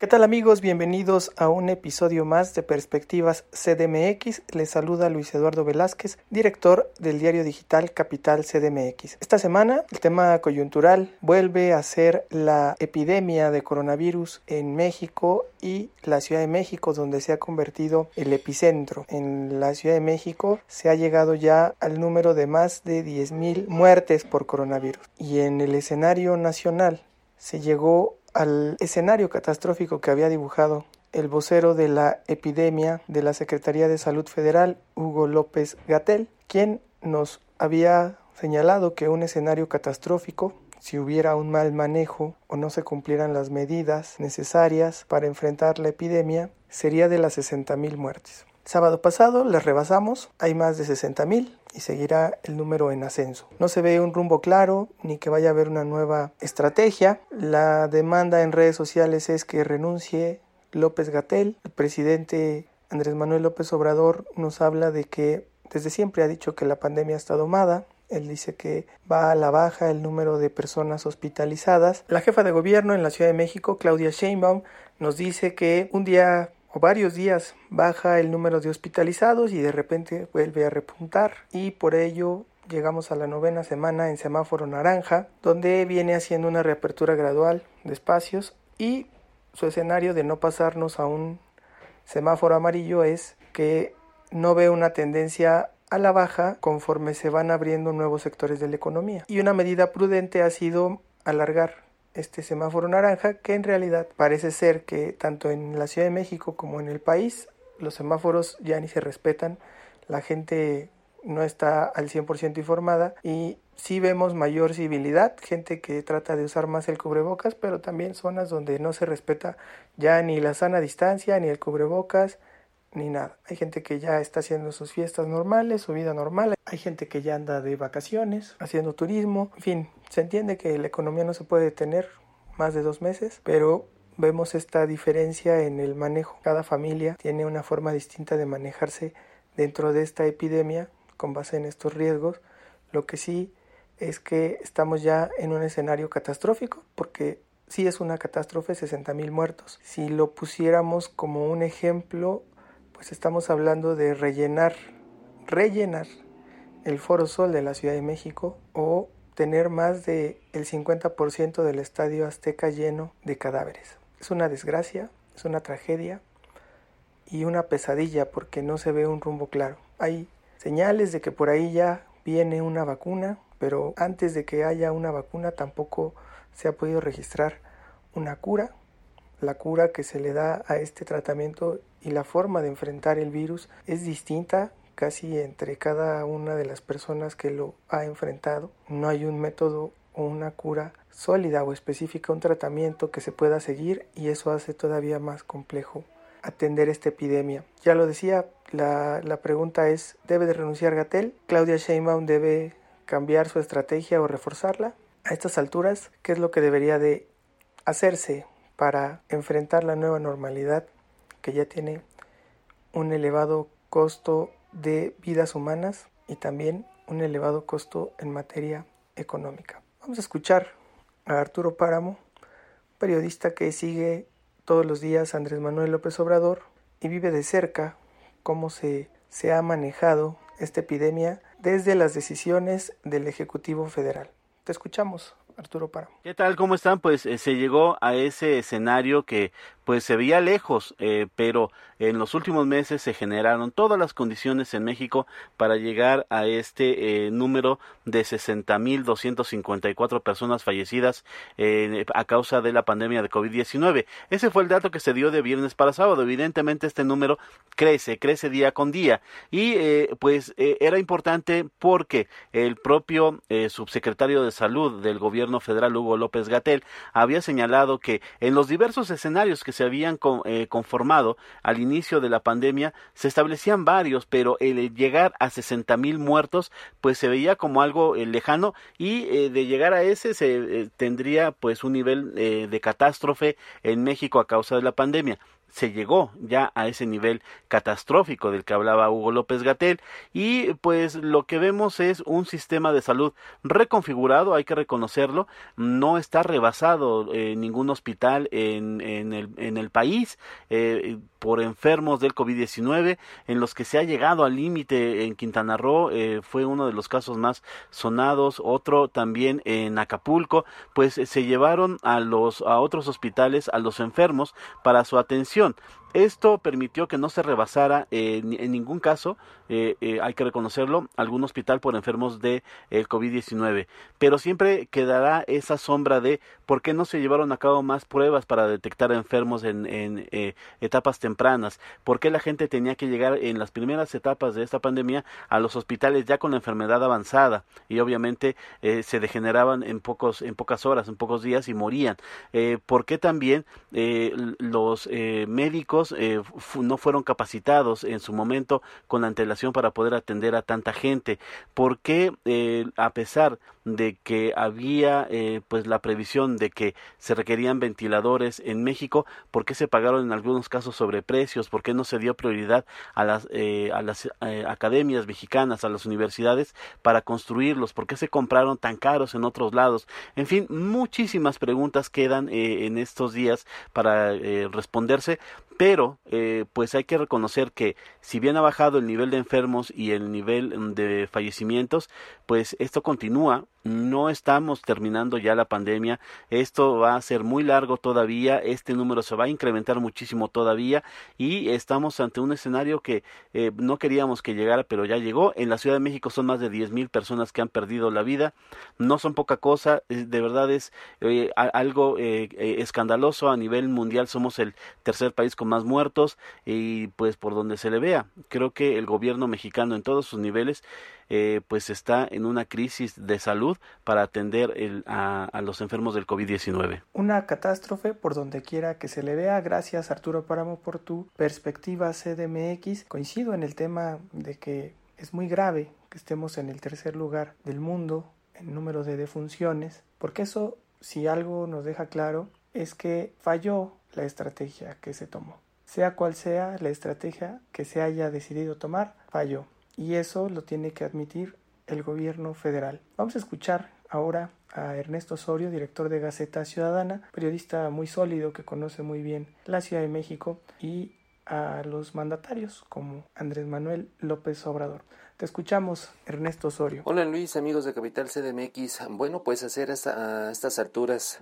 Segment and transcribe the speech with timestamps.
[0.00, 0.60] ¿Qué tal amigos?
[0.60, 4.42] Bienvenidos a un episodio más de Perspectivas CDMX.
[4.52, 9.16] Les saluda Luis Eduardo Velázquez, director del diario digital Capital CDMX.
[9.20, 15.90] Esta semana el tema coyuntural vuelve a ser la epidemia de coronavirus en México y
[16.04, 19.04] la Ciudad de México, donde se ha convertido el epicentro.
[19.08, 23.66] En la Ciudad de México se ha llegado ya al número de más de 10.000
[23.66, 25.02] muertes por coronavirus.
[25.18, 27.02] Y en el escenario nacional
[27.36, 33.34] se llegó al escenario catastrófico que había dibujado el vocero de la epidemia de la
[33.34, 40.54] Secretaría de Salud Federal, Hugo López Gatel, quien nos había señalado que un escenario catastrófico,
[40.78, 45.88] si hubiera un mal manejo o no se cumplieran las medidas necesarias para enfrentar la
[45.88, 48.46] epidemia, sería de las 60.000 muertes.
[48.68, 53.48] Sábado pasado les rebasamos, hay más de 60.000 y seguirá el número en ascenso.
[53.58, 57.18] No se ve un rumbo claro ni que vaya a haber una nueva estrategia.
[57.30, 61.56] La demanda en redes sociales es que renuncie López Gatel.
[61.64, 66.66] El presidente Andrés Manuel López Obrador nos habla de que desde siempre ha dicho que
[66.66, 71.06] la pandemia está domada, él dice que va a la baja el número de personas
[71.06, 72.04] hospitalizadas.
[72.08, 74.60] La jefa de gobierno en la Ciudad de México, Claudia Sheinbaum,
[74.98, 80.28] nos dice que un día varios días baja el número de hospitalizados y de repente
[80.32, 85.84] vuelve a repuntar y por ello llegamos a la novena semana en semáforo naranja donde
[85.84, 89.06] viene haciendo una reapertura gradual de espacios y
[89.54, 91.40] su escenario de no pasarnos a un
[92.04, 93.94] semáforo amarillo es que
[94.30, 98.76] no ve una tendencia a la baja conforme se van abriendo nuevos sectores de la
[98.76, 99.24] economía.
[99.26, 101.87] Y una medida prudente ha sido alargar
[102.18, 106.56] este semáforo naranja que en realidad parece ser que tanto en la Ciudad de México
[106.56, 109.58] como en el país los semáforos ya ni se respetan,
[110.08, 110.90] la gente
[111.24, 116.66] no está al 100% informada y sí vemos mayor civilidad, gente que trata de usar
[116.66, 119.56] más el cubrebocas, pero también zonas donde no se respeta
[119.96, 122.38] ya ni la sana distancia, ni el cubrebocas,
[122.92, 123.36] ni nada.
[123.46, 126.54] Hay gente que ya está haciendo sus fiestas normales, su vida normal.
[126.70, 129.50] Hay gente que ya anda de vacaciones, haciendo turismo.
[129.56, 132.08] En fin, se entiende que la economía no se puede detener
[132.58, 136.38] más de dos meses, pero vemos esta diferencia en el manejo.
[136.42, 139.14] Cada familia tiene una forma distinta de manejarse
[139.56, 142.42] dentro de esta epidemia con base en estos riesgos.
[142.92, 143.54] Lo que sí
[143.96, 149.30] es que estamos ya en un escenario catastrófico porque sí es una catástrofe, 60 mil
[149.30, 149.80] muertos.
[149.82, 152.42] Si lo pusiéramos como un ejemplo,
[152.92, 154.74] pues estamos hablando de rellenar,
[155.46, 156.06] rellenar
[156.88, 161.78] el Foro Sol de la Ciudad de México o tener más de el 50% del
[161.78, 163.96] estadio azteca lleno de cadáveres.
[164.20, 166.22] Es una desgracia, es una tragedia
[167.26, 169.76] y una pesadilla porque no se ve un rumbo claro.
[169.98, 174.90] Hay señales de que por ahí ya viene una vacuna, pero antes de que haya
[174.90, 176.14] una vacuna tampoco
[176.54, 177.58] se ha podido registrar
[178.14, 178.72] una cura
[179.40, 183.30] la cura que se le da a este tratamiento y la forma de enfrentar el
[183.30, 188.72] virus es distinta casi entre cada una de las personas que lo ha enfrentado.
[188.88, 193.60] No hay un método o una cura sólida o específica, un tratamiento que se pueda
[193.60, 196.02] seguir y eso hace todavía más complejo
[196.42, 197.62] atender esta epidemia.
[197.84, 201.32] Ya lo decía, la, pregunta es, ¿debe de renunciar Gatel?
[201.46, 204.94] ¿Claudia Sheinbaum debe cambiar su estrategia o reforzarla?
[205.22, 207.28] A estas alturas, ¿qué es lo que debería de
[207.84, 210.86] hacerse para enfrentar la nueva normalidad
[211.40, 212.00] que ya tiene
[212.92, 218.86] un elevado costo de vidas humanas y también un elevado costo en materia
[219.16, 219.82] económica.
[220.00, 220.68] Vamos a escuchar
[221.24, 222.18] a Arturo Páramo,
[222.98, 224.28] periodista que sigue
[224.64, 226.62] todos los días Andrés Manuel López Obrador
[227.00, 227.96] y vive de cerca
[228.42, 234.30] cómo se, se ha manejado esta epidemia desde las decisiones del Ejecutivo Federal.
[234.64, 236.14] Te escuchamos, Arturo Páramo.
[236.22, 236.54] ¿Qué tal?
[236.54, 237.00] ¿Cómo están?
[237.00, 239.50] Pues eh, se llegó a ese escenario que
[239.84, 244.74] pues se veía lejos, eh, pero en los últimos meses se generaron todas las condiciones
[244.74, 245.26] en México
[245.56, 251.24] para llegar a este eh, número de 60.254 personas fallecidas
[252.14, 254.04] a causa de la pandemia de COVID-19.
[254.28, 256.22] Ese fue el dato que se dio de viernes para sábado.
[256.22, 257.38] Evidentemente este número
[257.74, 263.40] crece, crece día con día y pues era importante porque el propio
[263.70, 269.10] subsecretario de Salud del gobierno federal, Hugo López Gatel, había señalado que en los diversos
[269.10, 274.56] escenarios que se habían eh, conformado al inicio de la pandemia, se establecían varios, pero
[274.60, 279.50] el llegar a 60 mil muertos, pues se veía como algo eh, lejano y eh,
[279.50, 284.76] de llegar a ese se tendría pues un nivel de catástrofe en México a causa
[284.76, 285.38] de la pandemia.
[285.70, 290.00] Se llegó ya a ese nivel catastrófico del que hablaba Hugo López Gatel
[290.32, 293.32] y pues lo que vemos es un sistema de salud
[293.62, 299.90] reconfigurado, hay que reconocerlo, no está rebasado eh, ningún hospital en, en, el, en el
[299.90, 300.38] país
[300.70, 305.76] eh, por enfermos del COVID-19 en los que se ha llegado al límite en Quintana
[305.76, 311.44] Roo, eh, fue uno de los casos más sonados, otro también en Acapulco, pues se
[311.44, 315.57] llevaron a los a otros hospitales a los enfermos para su atención.
[315.58, 315.74] Information.
[316.14, 319.36] Esto permitió que no se rebasara eh, en ningún caso,
[319.68, 323.86] eh, eh, hay que reconocerlo, algún hospital por enfermos de COVID-19.
[324.18, 328.46] Pero siempre quedará esa sombra de por qué no se llevaron a cabo más pruebas
[328.46, 333.58] para detectar enfermos en, en etapas tempranas, por qué la gente tenía que llegar en
[333.58, 338.00] las primeras etapas de esta pandemia a los hospitales ya con la enfermedad avanzada y
[338.00, 342.16] obviamente se degeneraban en pocos en pocas horas, en pocos días y morían.
[342.86, 343.66] ¿Por qué también
[344.58, 346.42] los médicos eh,
[346.76, 351.38] no fueron capacitados en su momento con antelación para poder atender a tanta gente?
[351.74, 353.58] ¿Por qué, eh, a pesar
[354.22, 359.74] que había eh, pues la previsión de que se requerían ventiladores en México, por qué
[359.74, 363.48] se pagaron en algunos casos sobreprecios, por qué no se dio prioridad a las,
[363.92, 364.28] a las
[364.66, 369.74] academias mexicanas, a las universidades para construirlos, por qué se compraron tan caros en otros
[369.74, 370.06] lados,
[370.36, 374.32] en fin, muchísimas preguntas quedan en estos días para
[374.68, 375.38] responderse,
[375.78, 379.92] pero eh, pues hay que reconocer que si bien ha bajado el nivel de enfermos
[379.94, 382.10] y el nivel mm, de fallecimientos,
[382.46, 386.20] pues esto continúa no estamos terminando ya la pandemia,
[386.50, 391.02] esto va a ser muy largo todavía, este número se va a incrementar muchísimo todavía
[391.36, 393.24] y estamos ante un escenario que
[393.54, 395.52] eh, no queríamos que llegara, pero ya llegó.
[395.56, 398.22] En la Ciudad de México son más de diez mil personas que han perdido la
[398.22, 398.54] vida,
[398.98, 402.48] no son poca cosa, de verdad es eh, algo eh,
[402.78, 403.48] escandaloso.
[403.48, 407.90] A nivel mundial, somos el tercer país con más muertos y pues por donde se
[407.90, 410.82] le vea, creo que el gobierno mexicano en todos sus niveles
[411.30, 416.14] eh, pues está en una crisis de salud para atender el, a, a, los enfermos
[416.14, 417.02] del COVID-19.
[417.12, 419.60] Una catástrofe por donde quiera que se le vea.
[419.60, 423.04] Gracias Arturo Páramo por tu perspectiva CDMX.
[423.04, 427.54] Coincido en el tema de que es muy grave que estemos en el tercer lugar
[427.64, 433.34] del mundo en número de defunciones, porque eso, si algo nos deja claro, es que
[433.40, 435.60] falló la estrategia que se tomó.
[435.84, 439.64] Sea cual sea la estrategia que se haya decidido tomar, falló
[439.98, 441.56] y eso lo tiene que admitir
[441.88, 443.00] el gobierno federal.
[443.16, 448.64] Vamos a escuchar ahora a Ernesto Osorio, director de Gaceta Ciudadana, periodista muy sólido que
[448.64, 454.66] conoce muy bien la Ciudad de México y a los mandatarios como Andrés Manuel López
[454.66, 455.02] Obrador.
[455.38, 457.02] Te escuchamos, Ernesto Osorio.
[457.04, 459.08] Hola Luis, amigos de Capital CDMX.
[459.08, 461.38] Bueno, pues hacer estas alturas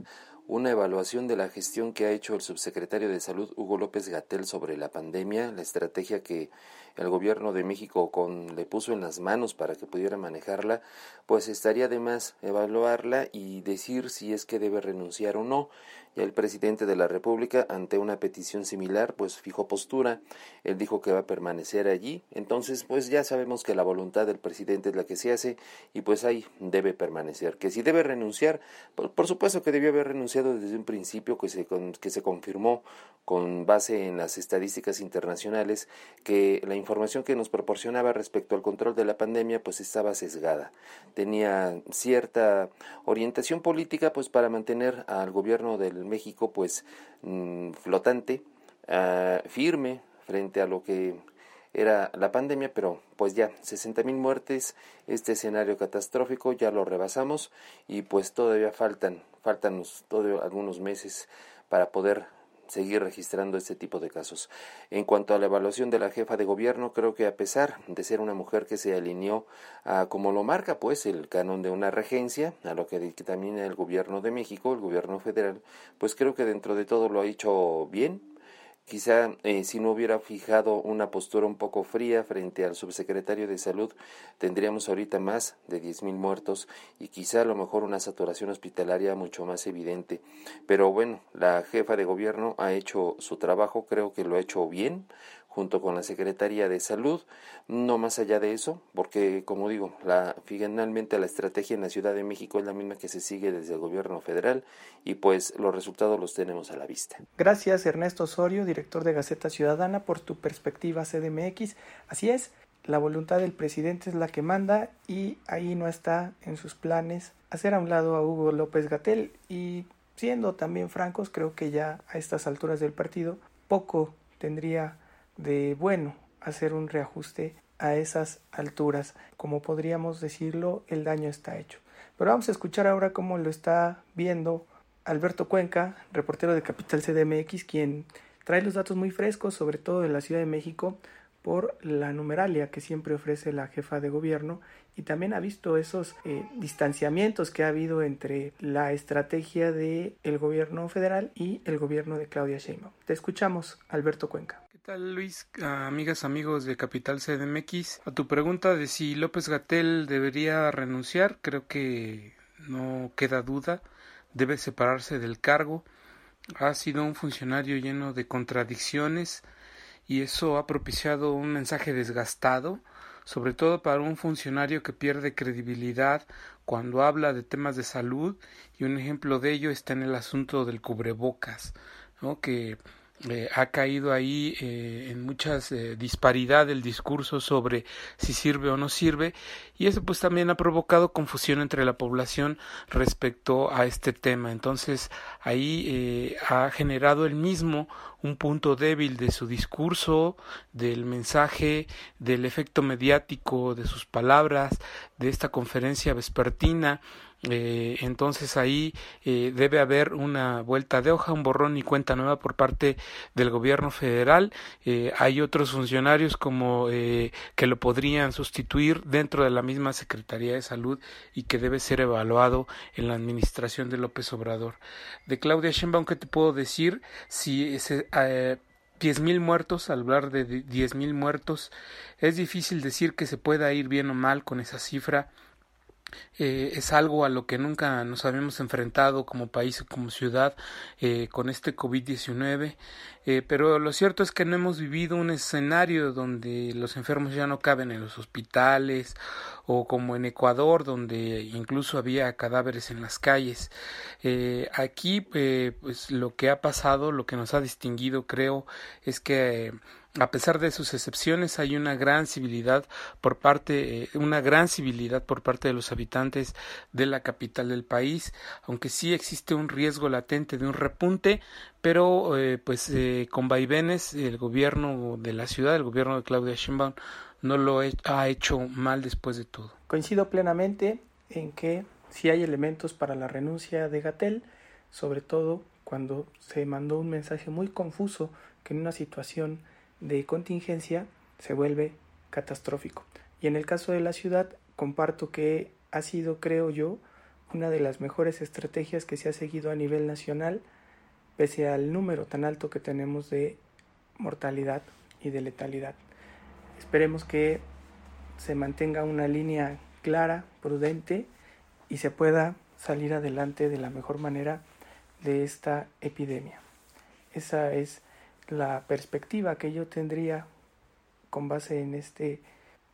[0.48, 4.46] una evaluación de la gestión que ha hecho el subsecretario de Salud Hugo López Gatel
[4.46, 6.50] sobre la pandemia, la estrategia que
[6.96, 10.82] el gobierno de México con, le puso en las manos para que pudiera manejarla,
[11.26, 15.68] pues estaría de más evaluarla y decir si es que debe renunciar o no.
[16.16, 20.20] El presidente de la República, ante una petición similar, pues fijó postura.
[20.64, 22.22] Él dijo que va a permanecer allí.
[22.32, 25.58] Entonces, pues ya sabemos que la voluntad del presidente es la que se hace
[25.92, 27.58] y pues ahí debe permanecer.
[27.58, 28.60] Que si debe renunciar,
[28.94, 31.66] pues, por supuesto que debió haber renunciado desde un principio que se,
[32.00, 32.82] que se confirmó
[33.26, 35.88] con base en las estadísticas internacionales
[36.22, 40.70] que la información que nos proporcionaba respecto al control de la pandemia pues estaba sesgada.
[41.14, 42.70] Tenía cierta
[43.04, 46.84] orientación política pues para mantener al gobierno del México pues
[47.22, 48.42] mm, flotante,
[48.88, 51.14] ah, firme frente a lo que
[51.74, 54.74] era la pandemia, pero pues ya 60 mil muertes,
[55.06, 57.50] este escenario catastrófico ya lo rebasamos
[57.86, 61.28] y pues todavía faltan, faltan todavía algunos meses
[61.68, 62.24] para poder
[62.68, 64.50] seguir registrando este tipo de casos.
[64.90, 68.04] En cuanto a la evaluación de la jefa de gobierno, creo que a pesar de
[68.04, 69.46] ser una mujer que se alineó
[69.84, 73.74] a como lo marca pues el canon de una regencia, a lo que también el
[73.74, 75.60] gobierno de México, el gobierno federal,
[75.98, 78.20] pues creo que dentro de todo lo ha hecho bien,
[78.86, 83.58] Quizá eh, si no hubiera fijado una postura un poco fría frente al subsecretario de
[83.58, 83.92] Salud,
[84.38, 86.68] tendríamos ahorita más de 10.000 muertos
[87.00, 90.20] y quizá a lo mejor una saturación hospitalaria mucho más evidente.
[90.68, 94.68] Pero bueno, la jefa de gobierno ha hecho su trabajo, creo que lo ha hecho
[94.68, 95.06] bien
[95.56, 97.22] junto con la Secretaría de Salud,
[97.66, 102.14] no más allá de eso, porque como digo, la, finalmente la estrategia en la Ciudad
[102.14, 104.64] de México es la misma que se sigue desde el gobierno federal
[105.02, 107.16] y pues los resultados los tenemos a la vista.
[107.38, 111.74] Gracias Ernesto Osorio, director de Gaceta Ciudadana, por tu perspectiva CDMX.
[112.06, 112.50] Así es,
[112.84, 117.32] la voluntad del presidente es la que manda y ahí no está en sus planes
[117.48, 119.86] hacer a un lado a Hugo López Gatel y
[120.16, 124.98] siendo también francos, creo que ya a estas alturas del partido poco tendría
[125.36, 129.14] de bueno hacer un reajuste a esas alturas.
[129.36, 131.78] Como podríamos decirlo, el daño está hecho.
[132.16, 134.66] Pero vamos a escuchar ahora cómo lo está viendo
[135.04, 138.06] Alberto Cuenca, reportero de Capital CDMX, quien
[138.44, 140.98] trae los datos muy frescos, sobre todo de la Ciudad de México,
[141.42, 144.60] por la numeralia que siempre ofrece la jefa de gobierno
[144.96, 150.38] y también ha visto esos eh, distanciamientos que ha habido entre la estrategia del el
[150.38, 152.92] gobierno federal y el gobierno de Claudia Sheinbaum.
[153.04, 154.65] Te escuchamos, Alberto Cuenca.
[154.86, 155.48] ¿Qué tal Luis?
[155.60, 158.02] Amigas, amigos de Capital CDMX.
[158.04, 162.36] A tu pregunta de si López Gatel debería renunciar, creo que
[162.68, 163.82] no queda duda.
[164.32, 165.82] Debe separarse del cargo.
[166.54, 169.42] Ha sido un funcionario lleno de contradicciones
[170.06, 172.78] y eso ha propiciado un mensaje desgastado,
[173.24, 176.28] sobre todo para un funcionario que pierde credibilidad
[176.64, 178.36] cuando habla de temas de salud
[178.78, 181.74] y un ejemplo de ello está en el asunto del cubrebocas,
[182.22, 182.38] ¿no?
[182.40, 182.78] que
[183.30, 187.86] eh, ha caído ahí eh, en muchas eh, disparidad el discurso sobre
[188.18, 189.32] si sirve o no sirve
[189.78, 192.58] y eso pues también ha provocado confusión entre la población
[192.88, 194.52] respecto a este tema.
[194.52, 197.88] Entonces ahí ha generado el mismo
[198.22, 200.36] un punto débil de su discurso
[200.72, 201.86] del mensaje
[202.18, 204.78] del efecto mediático de sus palabras
[205.16, 207.00] de esta conferencia vespertina
[207.42, 208.92] eh, entonces ahí
[209.24, 212.96] eh, debe haber una vuelta de hoja, un borrón y cuenta nueva por parte
[213.34, 214.52] del gobierno federal.
[214.84, 220.62] Eh, hay otros funcionarios como que lo podrían sustituir dentro de la misma Secretaría de
[220.62, 220.98] Salud
[221.34, 224.76] y que debe ser evaluado en la administración de López Obrador.
[225.26, 227.02] De Claudia Sheinbaum, ¿qué te puedo decir?
[227.28, 228.08] Si ese,
[229.00, 231.70] diez mil muertos, al hablar de diez mil muertos,
[232.18, 235.30] es difícil decir que se pueda ir bien o mal con esa cifra
[236.38, 240.54] eh, es algo a lo que nunca nos habíamos enfrentado como país o como ciudad
[241.00, 242.76] eh, con este COVID-19,
[243.26, 247.46] eh, pero lo cierto es que no hemos vivido un escenario donde los enfermos ya
[247.46, 249.16] no caben en los hospitales
[249.66, 253.70] o como en Ecuador donde incluso había cadáveres en las calles.
[254.72, 258.66] aquí pues lo que ha pasado, lo que nos ha distinguido creo
[259.02, 259.72] es que
[260.18, 262.84] a pesar de sus excepciones hay una gran civilidad
[263.20, 266.54] por parte eh, una gran civilidad por parte de los habitantes
[266.92, 268.32] de la capital del país
[268.64, 271.40] aunque sí existe un riesgo latente de un repunte
[271.80, 276.54] pero eh, pues eh, con vaivenes el gobierno de la ciudad el gobierno de Claudia
[276.54, 276.94] Sheinbaum
[277.42, 279.70] no lo ha hecho mal después de todo.
[279.86, 284.42] Coincido plenamente en que si hay elementos para la renuncia de Gatel
[284.90, 288.30] sobre todo cuando se mandó un mensaje muy confuso
[288.64, 289.60] que en una situación
[290.00, 291.06] de contingencia
[291.38, 291.92] se vuelve
[292.30, 293.04] catastrófico.
[293.40, 296.98] Y en el caso de la ciudad, comparto que ha sido, creo yo,
[297.54, 300.60] una de las mejores estrategias que se ha seguido a nivel nacional,
[301.36, 303.56] pese al número tan alto que tenemos de
[304.18, 304.82] mortalidad
[305.22, 305.94] y de letalidad.
[306.78, 307.60] Esperemos que
[308.38, 311.26] se mantenga una línea clara, prudente
[311.88, 314.62] y se pueda salir adelante de la mejor manera
[315.22, 316.60] de esta epidemia.
[317.32, 318.02] Esa es
[318.48, 320.46] la perspectiva que yo tendría
[321.30, 322.40] con base en este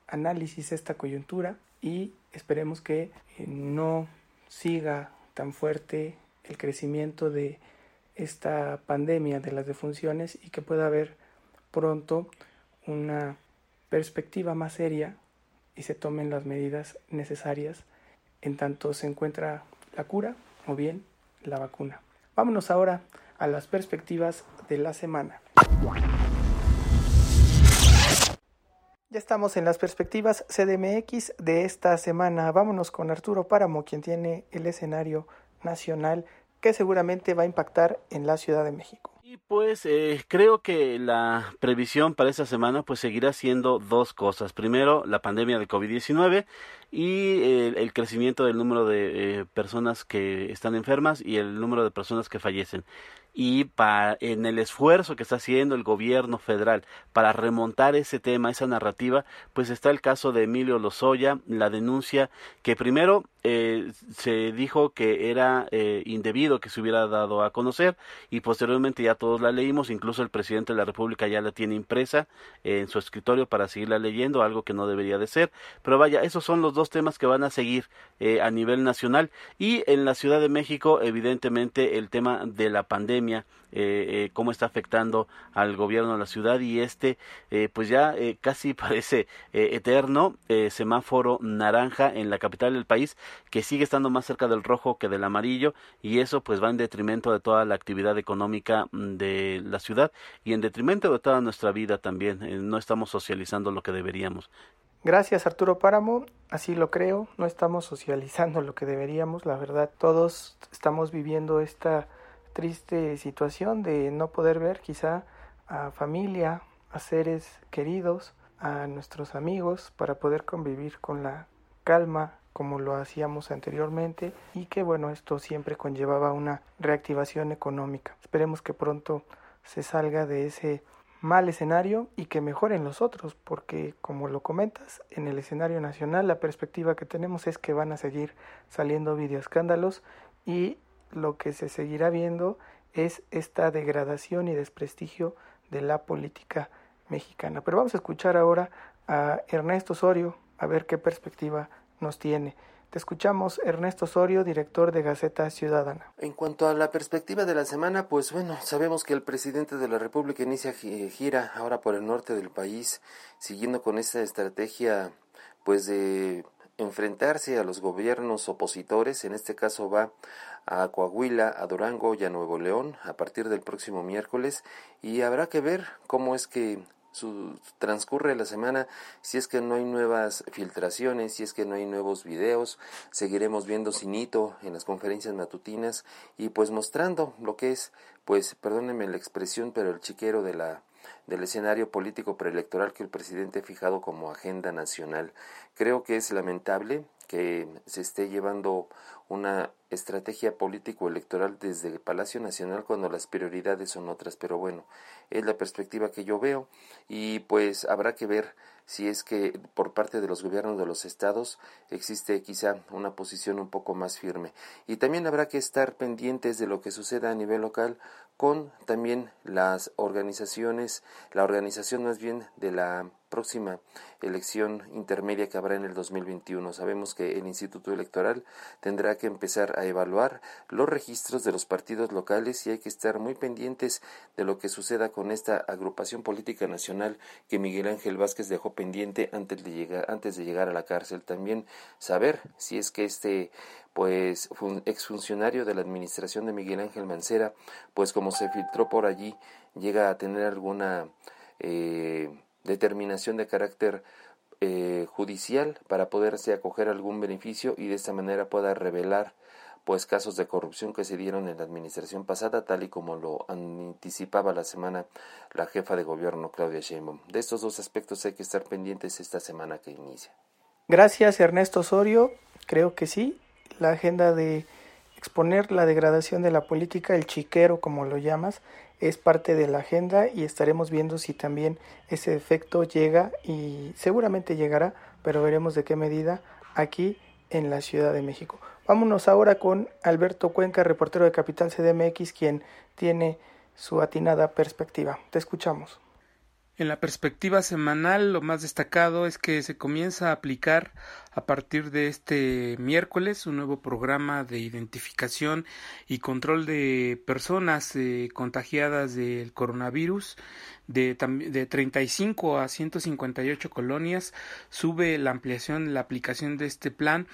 [0.09, 4.07] análisis, esta coyuntura, y esperemos que eh, no
[4.49, 7.59] siga tan fuerte el crecimiento de
[8.15, 11.17] esta pandemia de las defunciones y que pueda haber
[11.71, 12.29] pronto
[12.87, 13.37] una
[13.89, 15.17] perspectiva más seria
[15.77, 17.85] y se tomen las medidas necesarias
[18.43, 19.63] en tanto se encuentra
[19.97, 20.35] la cura
[20.67, 21.05] o bien
[21.45, 22.01] la vacuna.
[22.37, 23.03] Vámonos ahora
[23.39, 25.42] a las perspectivas de la semana.
[29.11, 32.51] Ya estamos en las perspectivas CDMX de esta semana.
[32.51, 35.27] Vámonos con Arturo Páramo, quien tiene el escenario
[35.63, 36.25] nacional
[36.63, 39.11] que seguramente va a impactar en la Ciudad de México.
[39.25, 44.53] Y pues eh, creo que la previsión para esta semana pues seguirá siendo dos cosas.
[44.53, 46.47] Primero, la pandemia de COVID-19
[46.91, 51.83] y eh, el crecimiento del número de eh, personas que están enfermas y el número
[51.85, 52.85] de personas que fallecen
[53.33, 58.51] y para, en el esfuerzo que está haciendo el gobierno federal para remontar ese tema,
[58.51, 62.31] esa narrativa, pues está el caso de Emilio Lozoya, la denuncia
[62.63, 67.97] que primero eh, se dijo que era eh, indebido que se hubiera dado a conocer
[68.31, 71.75] y posteriormente ya todos la leímos, incluso el presidente de la República ya la tiene
[71.75, 72.29] impresa
[72.65, 75.51] en su escritorio para seguirla leyendo, algo que no debería de ser,
[75.83, 77.87] pero vaya, esos son los dos temas que van a seguir
[78.21, 79.31] eh, a nivel nacional.
[79.59, 84.51] Y en la Ciudad de México evidentemente el tema de la pandemia eh, eh, cómo
[84.51, 87.17] está afectando al gobierno de la ciudad y este
[87.73, 90.37] pues ya casi parece eterno
[90.71, 93.17] semáforo naranja en la capital del país
[93.51, 96.77] que sigue estando más cerca del rojo que del amarillo y eso pues va en
[96.77, 100.13] detrimento de toda la actividad económica mm, de la ciudad
[100.45, 102.43] y en detrimento de toda nuestra vida también.
[102.43, 104.51] Eh, no estamos socializando lo que deberíamos.
[105.05, 110.57] Gracias Arturo Páramo, así lo creo, no estamos socializando lo que deberíamos, la verdad, todos
[110.71, 112.07] estamos viviendo esta
[112.53, 115.25] triste situación de no poder ver quizá
[115.67, 116.63] a familia,
[116.93, 121.49] a seres queridos, a nuestros amigos para poder convivir con la
[121.83, 128.63] calma como lo hacíamos anteriormente y que bueno esto siempre conllevaba una reactivación económica esperemos
[128.63, 129.23] que pronto
[129.65, 130.83] se salga de ese
[131.21, 136.27] mal escenario y que mejoren los otros porque como lo comentas en el escenario nacional
[136.27, 138.35] la perspectiva que tenemos es que van a seguir
[138.69, 140.03] saliendo videoescándalos
[140.45, 140.79] y
[141.13, 142.59] lo que se seguirá viendo
[142.93, 145.37] es esta degradación y desprestigio
[145.71, 146.71] de la política
[147.09, 147.63] mexicana.
[147.63, 148.71] Pero vamos a escuchar ahora
[149.09, 151.71] a Ernesto Osorio a ver qué perspectiva
[152.03, 152.57] nos tiene.
[152.91, 156.13] Te escuchamos, Ernesto Osorio, director de Gaceta Ciudadana.
[156.19, 159.89] En cuanto a la perspectiva de la semana, pues bueno, sabemos que el presidente de
[159.89, 163.01] la República inicia gira ahora por el norte del país,
[163.39, 165.11] siguiendo con esta estrategia,
[165.65, 166.45] pues de
[166.77, 169.25] enfrentarse a los gobiernos opositores.
[169.25, 170.13] En este caso va
[170.67, 174.65] a Coahuila, a Durango y a Nuevo León a partir del próximo miércoles
[175.01, 178.89] y habrá que ver cómo es que su, transcurre la semana,
[179.21, 182.79] si es que no hay nuevas filtraciones, si es que no hay nuevos videos,
[183.11, 186.05] seguiremos viendo Cinito en las conferencias matutinas
[186.37, 187.93] y pues mostrando lo que es,
[188.25, 190.83] pues perdónenme la expresión, pero el chiquero de la
[191.27, 195.33] del escenario político preelectoral que el presidente ha fijado como agenda nacional.
[195.75, 198.89] Creo que es lamentable que se esté llevando
[199.31, 204.85] una estrategia político-electoral desde el Palacio Nacional cuando las prioridades son otras, pero bueno,
[205.31, 206.69] es la perspectiva que yo veo
[207.09, 211.07] y pues habrá que ver si es que por parte de los gobiernos de los
[211.07, 211.59] estados
[211.89, 214.53] existe quizá una posición un poco más firme.
[214.87, 217.97] Y también habrá que estar pendientes de lo que suceda a nivel local
[218.37, 223.81] con también las organizaciones, la organización más bien de la próxima
[224.21, 226.75] elección intermedia que habrá en el 2021.
[226.75, 228.45] Sabemos que el Instituto Electoral
[228.81, 233.19] tendrá que empezar a evaluar los registros de los partidos locales y hay que estar
[233.19, 234.03] muy pendientes
[234.37, 237.19] de lo que suceda con esta agrupación política nacional
[237.49, 241.23] que Miguel Ángel Vázquez dejó pendiente antes de llegar, antes de llegar a la cárcel.
[241.23, 241.65] También
[241.99, 243.51] saber si es que este
[243.95, 244.51] pues
[244.85, 247.55] exfuncionario de la administración de Miguel Ángel Mancera,
[247.95, 249.35] pues como se filtró por allí,
[249.75, 251.09] llega a tener alguna
[251.65, 252.31] eh,
[252.65, 254.03] determinación de carácter
[254.61, 259.33] eh, judicial para poderse acoger algún beneficio y de esta manera pueda revelar
[259.85, 263.45] pues casos de corrupción que se dieron en la administración pasada, tal y como lo
[263.49, 265.07] anticipaba la semana
[265.53, 267.19] la jefa de gobierno Claudia Sheinbaum.
[267.27, 270.33] De estos dos aspectos hay que estar pendientes esta semana que inicia.
[270.87, 272.31] Gracias Ernesto Osorio,
[272.67, 273.41] creo que sí,
[273.81, 274.65] la agenda de
[275.23, 278.61] exponer la degradación de la política, el chiquero como lo llamas,
[278.99, 284.57] es parte de la agenda y estaremos viendo si también ese efecto llega y seguramente
[284.57, 286.41] llegará, pero veremos de qué medida
[286.75, 287.19] aquí
[287.51, 288.59] en la Ciudad de México.
[288.89, 292.65] Vámonos ahora con Alberto Cuenca, reportero de Capital CDMX, quien
[292.97, 293.39] tiene
[293.77, 295.21] su atinada perspectiva.
[295.31, 296.01] Te escuchamos.
[296.79, 300.93] En la perspectiva semanal, lo más destacado es que se comienza a aplicar
[301.31, 305.67] a partir de este miércoles un nuevo programa de identificación
[306.09, 310.37] y control de personas eh, contagiadas del coronavirus
[310.87, 314.33] de, de 35 a 158 colonias.
[314.71, 317.29] Sube la ampliación, la aplicación de este plan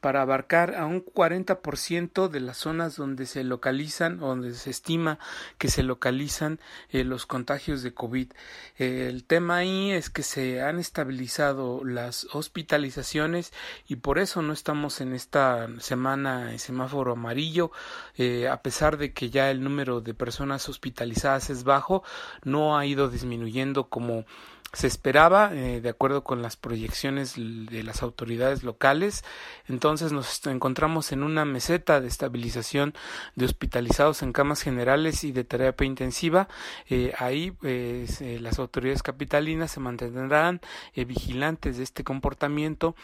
[0.00, 5.18] para abarcar a un 40% de las zonas donde se localizan o donde se estima
[5.58, 8.32] que se localizan eh, los contagios de COVID.
[8.78, 13.52] el tema ahí es que se han estabilizado las hospitalizaciones
[13.86, 17.70] y por eso no estamos en esta semana en semáforo amarillo,
[18.16, 22.02] eh, a pesar de que ya el número de personas hospitalizadas es bajo,
[22.44, 24.24] no ha ido disminuyendo como
[24.72, 29.22] se esperaba, eh, de acuerdo con las proyecciones de las autoridades locales.
[29.68, 32.94] Entonces nos encontramos en una meseta de estabilización
[33.36, 36.48] de hospitalizados en camas generales y de terapia intensiva.
[36.88, 40.60] Eh, ahí pues, eh, las autoridades capitalinas se mantendrán
[40.94, 42.94] vigilantes de este comportamiento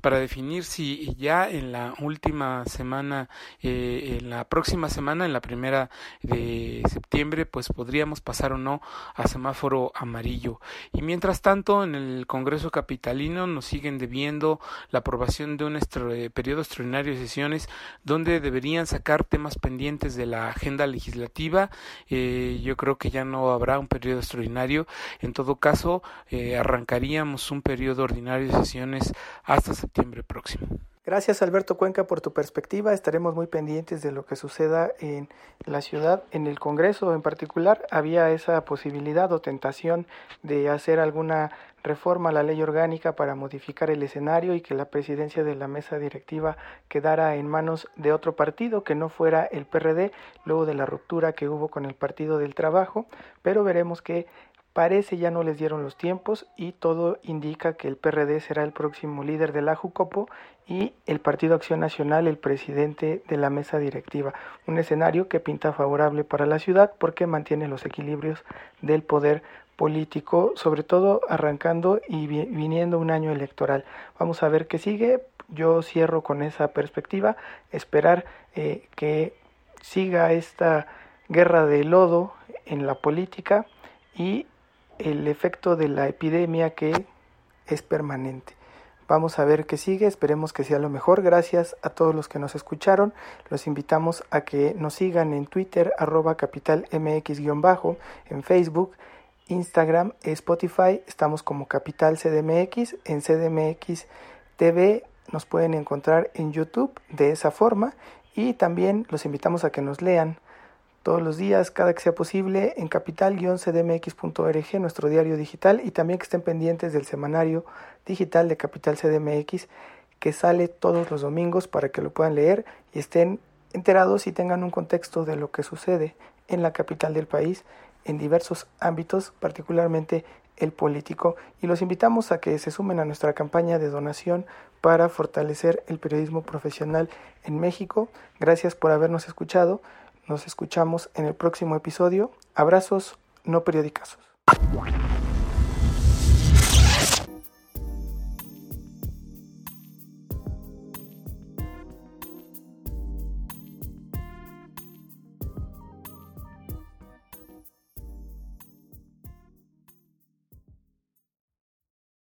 [0.00, 3.28] para definir si ya en la última semana,
[3.62, 5.90] eh, en la próxima semana, en la primera
[6.22, 8.80] de septiembre, pues podríamos pasar o no
[9.14, 10.60] a semáforo amarillo.
[10.92, 16.30] Y mientras tanto, en el Congreso Capitalino nos siguen debiendo la aprobación de un eh,
[16.30, 17.68] periodo extraordinario de sesiones
[18.04, 21.70] donde deberían sacar temas pendientes de la agenda legislativa.
[22.08, 24.86] Eh, yo creo que ya no habrá un periodo extraordinario.
[25.20, 26.02] En todo caso,
[26.58, 29.12] arrancaríamos un periodo ordinario de sesiones
[29.44, 30.66] hasta septiembre próximo.
[31.04, 32.92] Gracias Alberto Cuenca por tu perspectiva.
[32.92, 35.28] Estaremos muy pendientes de lo que suceda en
[35.64, 37.86] la ciudad, en el Congreso en particular.
[37.92, 40.06] Había esa posibilidad o tentación
[40.42, 41.52] de hacer alguna
[41.84, 45.68] reforma a la ley orgánica para modificar el escenario y que la presidencia de la
[45.68, 46.56] mesa directiva
[46.88, 50.10] quedara en manos de otro partido que no fuera el PRD,
[50.44, 53.06] luego de la ruptura que hubo con el Partido del Trabajo,
[53.42, 54.26] pero veremos que
[54.76, 58.72] Parece ya no les dieron los tiempos y todo indica que el PRD será el
[58.72, 60.28] próximo líder de la Jucopo
[60.66, 64.34] y el Partido Acción Nacional el presidente de la mesa directiva.
[64.66, 68.44] Un escenario que pinta favorable para la ciudad porque mantiene los equilibrios
[68.82, 69.42] del poder
[69.76, 73.86] político, sobre todo arrancando y viniendo un año electoral.
[74.18, 75.22] Vamos a ver qué sigue.
[75.48, 77.38] Yo cierro con esa perspectiva,
[77.72, 79.32] esperar eh, que
[79.80, 80.86] siga esta
[81.30, 82.34] guerra de lodo
[82.66, 83.64] en la política
[84.14, 84.44] y
[84.98, 87.06] el efecto de la epidemia que
[87.66, 88.54] es permanente.
[89.08, 91.22] Vamos a ver qué sigue, esperemos que sea lo mejor.
[91.22, 93.14] Gracias a todos los que nos escucharon.
[93.50, 97.96] Los invitamos a que nos sigan en Twitter, arroba capitalmx-bajo,
[98.30, 98.96] en Facebook,
[99.46, 101.02] Instagram, Spotify.
[101.06, 104.06] Estamos como Capital CDMX, en CDMX
[104.56, 105.04] TV.
[105.32, 107.94] Nos pueden encontrar en YouTube de esa forma.
[108.34, 110.40] Y también los invitamos a que nos lean
[111.06, 116.24] todos los días, cada que sea posible, en capital-cdmx.org, nuestro diario digital, y también que
[116.24, 117.64] estén pendientes del semanario
[118.04, 119.68] digital de Capital CDMX,
[120.18, 123.38] que sale todos los domingos para que lo puedan leer y estén
[123.72, 126.16] enterados y tengan un contexto de lo que sucede
[126.48, 127.62] en la capital del país
[128.04, 130.24] en diversos ámbitos, particularmente
[130.56, 134.44] el político, y los invitamos a que se sumen a nuestra campaña de donación
[134.80, 137.08] para fortalecer el periodismo profesional
[137.44, 138.08] en México.
[138.40, 139.80] Gracias por habernos escuchado.
[140.28, 142.32] Nos escuchamos en el próximo episodio.
[142.54, 144.18] Abrazos no periodicazos.